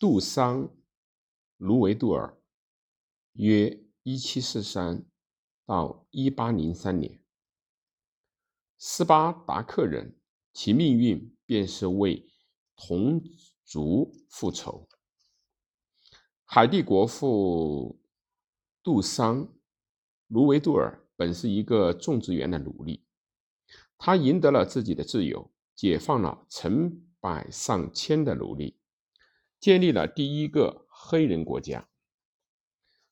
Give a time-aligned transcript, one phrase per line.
[0.00, 0.66] 杜桑·
[1.58, 2.34] 卢维杜尔，
[3.34, 5.04] 约一七四三
[5.66, 7.22] 到一八零三年，
[8.78, 10.18] 斯巴达克人，
[10.54, 12.26] 其命运便是为
[12.74, 13.22] 同
[13.62, 14.88] 族复仇。
[16.46, 18.00] 海地国父
[18.82, 19.44] 杜桑·
[20.28, 23.04] 卢维杜尔本是一个种植园的奴隶，
[23.98, 28.79] 他赢得了自己的自由，解放了成百上千的奴隶，
[29.60, 31.88] 建立了第一个黑人国家。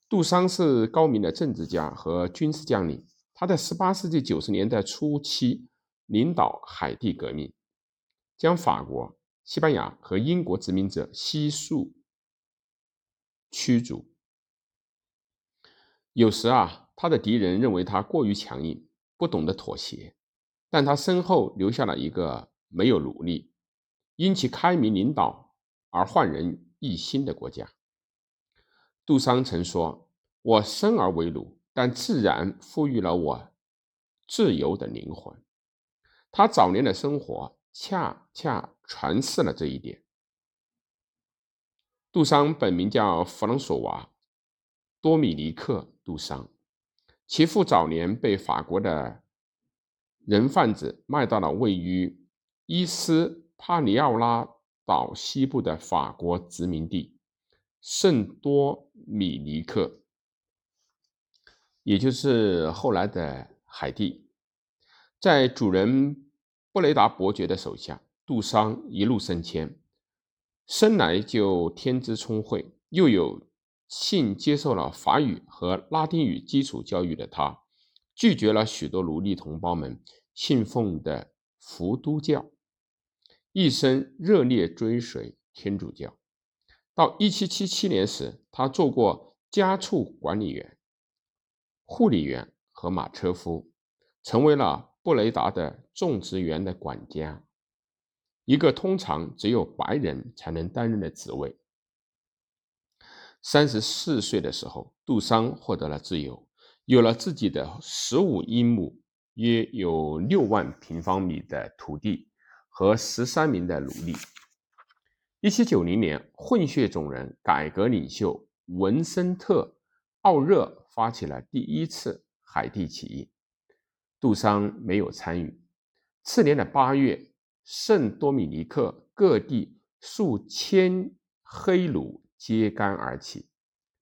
[0.08, 5.68] 杜桑是高明的政治家和军事将领，他在18世纪90年代初期
[6.06, 7.52] 领导海地革命，
[8.38, 11.94] 将法国、西班牙和英国殖民者悉数。
[13.50, 14.10] 驱逐。
[16.14, 20.16] 有时啊，他的敌人认为他过于强硬，不懂得妥协，
[20.70, 23.52] 但他身后留下了一个没有奴隶、
[24.16, 25.47] 因其开明领导
[25.90, 27.68] 而焕然一新的国家。
[29.06, 30.10] 杜桑曾说
[30.42, 33.52] ：“我生而为奴，但自然赋予了我
[34.26, 35.34] 自由的灵魂。”
[36.30, 40.04] 他早年的生活恰恰诠释了这一点。
[42.12, 44.04] 杜桑本名叫弗朗索瓦·
[45.00, 46.50] 多米尼克·杜桑，
[47.26, 49.22] 其父早年被法国的
[50.26, 52.26] 人贩子卖到了位于
[52.66, 54.46] 伊斯帕尼奥拉
[54.88, 57.14] 岛西部的法国殖民地
[57.78, 60.00] 圣多米尼克，
[61.82, 64.24] 也就是后来的海地。
[65.20, 66.30] 在主人
[66.72, 69.78] 布雷达伯爵的手下，杜桑一路升迁。
[70.66, 73.46] 生来就天资聪慧，又有
[73.88, 77.60] 幸接受了法语和拉丁语基础教育的他，
[78.14, 82.50] 拒绝了许多奴隶同胞们信奉的伏都教，
[83.60, 86.16] 一生热烈追随天主教。
[86.94, 90.78] 到1777年时，他做过家畜管理员、
[91.84, 93.72] 护理员和马车夫，
[94.22, 97.44] 成为了布雷达的种植园的管家。
[98.44, 101.58] 一个通常只有白人才能担任的职位。
[103.42, 106.48] 三十四岁的时候，杜桑获得了自由，
[106.84, 109.02] 有了自己的十五英亩
[109.34, 112.27] （约有六万平方米）的土地
[112.78, 114.14] 和十三名的奴隶。
[115.40, 119.62] 一七九零年，混血种人改革领袖文森特·
[120.20, 123.32] 奥热发起了第一次海地起义，
[124.20, 125.60] 杜桑没有参与。
[126.22, 127.20] 次年的八月。
[127.64, 133.50] 圣多米尼克各地数千黑奴揭竿而起，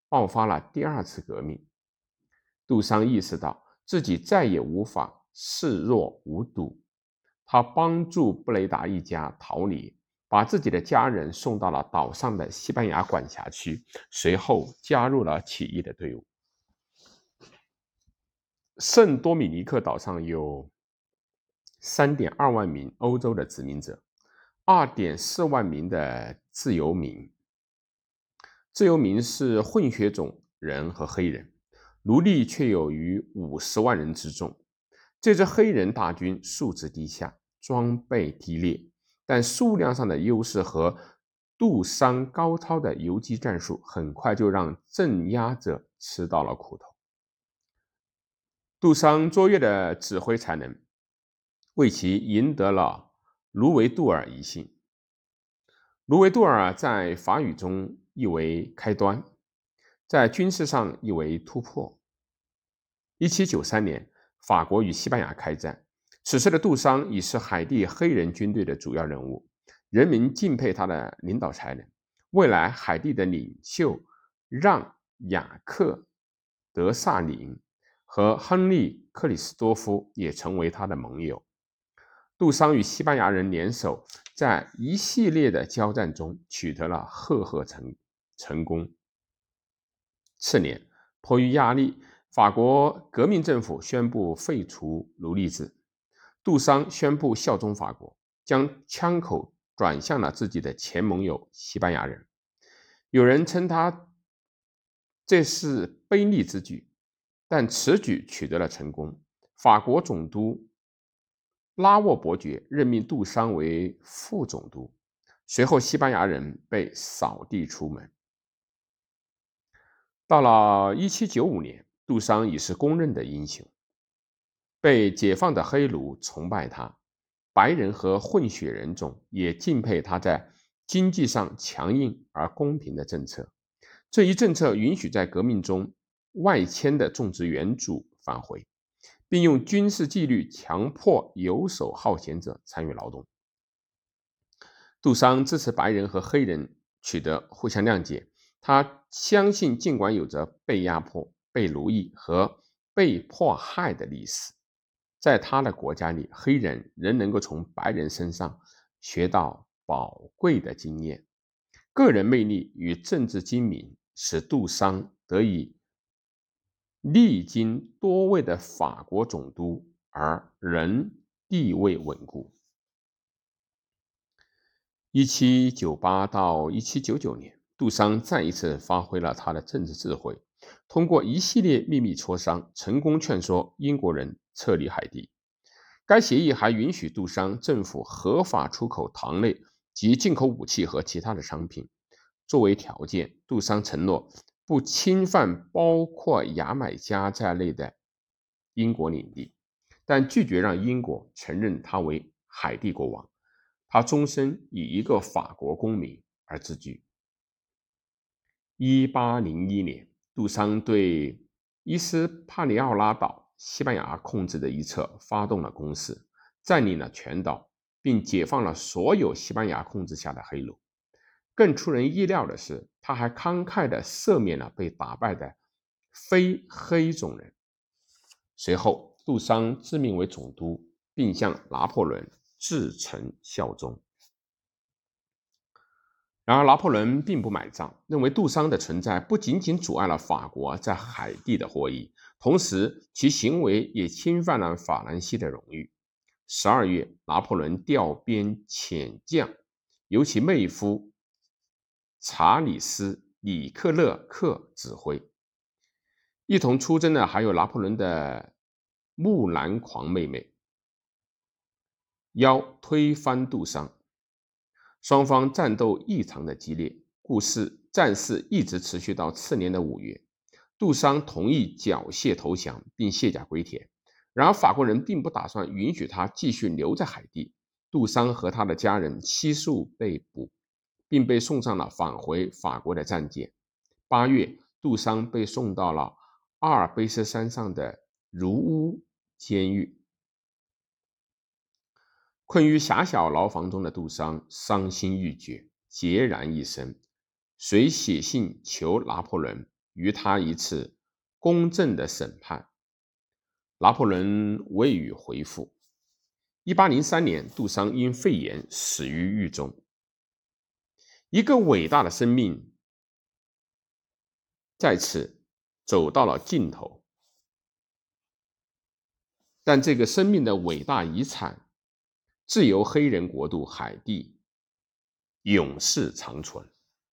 [0.08, 1.66] 爆发了第二次革命。
[2.64, 6.80] 杜桑意识到自己再也无法视若无睹，
[7.46, 9.96] 他帮助布雷达一家逃离，
[10.28, 16.26] 把自己的家人送到了岛上的西班牙管辖区，随后加入了起义的队伍。
[18.78, 20.70] 圣多米尼克岛上有。
[21.78, 24.02] 三点二万名欧洲的殖民者，
[24.64, 27.32] 二点四万名的自由民。
[28.72, 31.52] 自由民是混血种人和黑人，
[32.02, 34.58] 奴隶却有逾五十万人之众。
[35.26, 38.80] 这支黑人大军素质低下，装备低劣，
[39.26, 40.96] 但数量上的优势和
[41.58, 46.94] 杜桑高超的游击战术，很快就让镇压者吃到了苦头。
[48.78, 50.78] 杜桑卓越的指挥才能。
[51.74, 53.10] 为其赢得了
[53.50, 54.76] 卢维杜尔一姓。
[56.04, 59.24] 卢维杜尔在法语中意为开端，
[60.06, 61.98] 在军事上意为突破。
[63.18, 64.08] 一七九三年，
[64.42, 65.84] 法国与西班牙开战，
[66.24, 69.46] 此时的杜桑已是海地黑人军队的主要人物，
[69.90, 71.86] 人民敬佩他的领导才能。
[72.30, 74.00] 未来，海地的领袖
[74.48, 74.82] 让·
[75.30, 75.92] 雅克·
[76.72, 77.58] 德萨林
[78.04, 81.42] 和亨利·克里斯多夫也成为他的盟友。
[82.36, 84.04] 杜桑与西班牙人联手，
[84.34, 87.96] 在一系列的交战中取得了赫赫成
[88.36, 88.92] 成功。
[90.38, 90.86] 次年，
[91.22, 91.98] 迫于压力，
[92.36, 95.74] 法国革命政府宣布废除奴隶制。
[96.44, 102.26] 杜桑宣布效忠法国，将枪口转向了自己的前盟友西班牙人。
[103.08, 104.06] 有人称他
[105.24, 106.86] 这是卑劣之举，
[107.48, 109.18] 但此举取得了成功。
[109.56, 110.68] 法国总督。
[111.76, 114.92] 拉沃伯爵任命杜桑为副总督，
[115.46, 118.10] 随后西班牙人被扫地出门。
[120.26, 123.66] 到了1795年，杜桑已是公认的英雄，
[124.80, 126.96] 被解放的黑奴崇拜他，
[127.52, 130.52] 白人和混血人种也敬佩他在
[130.86, 133.50] 经济上强硬而公平的政策。
[134.10, 135.92] 这一政策允许在革命中
[136.32, 138.64] 外迁的种植园主返回，
[139.28, 143.26] 并用军事纪律强迫游手好闲者参与劳动。
[145.02, 148.28] 杜桑支持白人和黑人取得互相谅解。
[148.60, 152.62] 他相信，尽管有着被压迫、被奴役和
[152.92, 154.52] 被迫害的历史，
[155.18, 158.60] 在他的国家里，黑人仍能够从白人身上
[159.00, 161.24] 学到宝贵的经验。
[161.94, 165.74] 个人魅力与政治精明使杜桑得以
[167.00, 171.10] 历经多位的法国总督而仍
[171.48, 172.54] 地位稳固。
[175.10, 180.38] 一七九八到一七九九年，杜桑再一次发挥了他的政治智慧，
[180.88, 185.30] 通过一系列秘密磋商，成功劝说英国人撤离海地。
[186.06, 189.60] 该协议还允许杜桑政府合法出口糖类
[189.92, 191.88] 及进口武器和其他的商品。
[192.46, 194.28] 作为条件，杜桑承诺
[194.64, 197.96] 不侵犯包括牙买加在内的
[198.74, 199.52] 英国领地，
[200.04, 203.28] 但拒绝让英国承认他为海地国王。
[203.88, 207.02] 他终身以一个法国公民而自居。
[208.76, 211.42] 一八零一年，杜桑对
[211.82, 216.26] 伊斯帕尼奥拉岛（西班牙控制的一侧）发动了攻势，
[216.62, 217.70] 占领了全岛，
[218.02, 220.78] 并解放了所有西班牙控制下的黑奴。
[221.54, 225.56] 更出人意料的是，他还慷慨地赦免了被打败的
[226.12, 227.54] 非黑种人。
[228.56, 232.30] 随后，杜桑自命为总督，并向拿破仑。
[232.58, 234.02] 自诚效忠。
[236.46, 245.90] 然而，拿破仑并不买账，认为杜桑的存在不仅仅阻碍了法国在海地的获益，同时其行为也侵犯了法兰西的荣誉。
[246.46, 249.50] 十二月，拿破仑调兵遣将，
[250.06, 251.10] 由其妹夫
[252.20, 255.28] 查理斯·里克勒克指挥。
[256.46, 258.54] 一同出征的还有拿破仑的
[259.16, 260.52] 木兰狂妹妹。
[262.30, 263.95] 要推翻杜桑，
[265.06, 270.20] 双方战斗异常的激烈，故事战事一直持续到次年的五月。
[270.76, 273.88] 杜桑同意缴械投降，并卸甲归田。
[274.32, 277.54] 然而法国人并不打算允许他继续留在海地。
[277.92, 280.50] 杜桑和他的家人悉数被捕，
[281.06, 283.52] 并被送上了返回法国的战舰。
[284.08, 286.16] 八月，杜桑被送到了
[286.58, 288.00] 阿尔卑斯山上的
[288.32, 289.04] 如屋
[289.38, 289.95] 监狱。
[292.46, 297.00] 困于狭小牢房中的杜桑伤心欲绝，孑然一身，
[297.58, 300.96] 遂写信求拿破仑于他一次
[301.40, 302.68] 公正的审判。
[303.78, 305.74] 拿破仑未予回复。
[306.62, 309.82] 一八零三年，杜桑因肺炎死于狱中。
[311.30, 312.72] 一个伟大的生命
[314.78, 315.42] 在此
[315.84, 317.04] 走到了尽头，
[319.64, 321.65] 但这个生命的伟大遗产。
[322.46, 324.38] 自由黑人国度海地
[325.42, 326.64] 永世长存。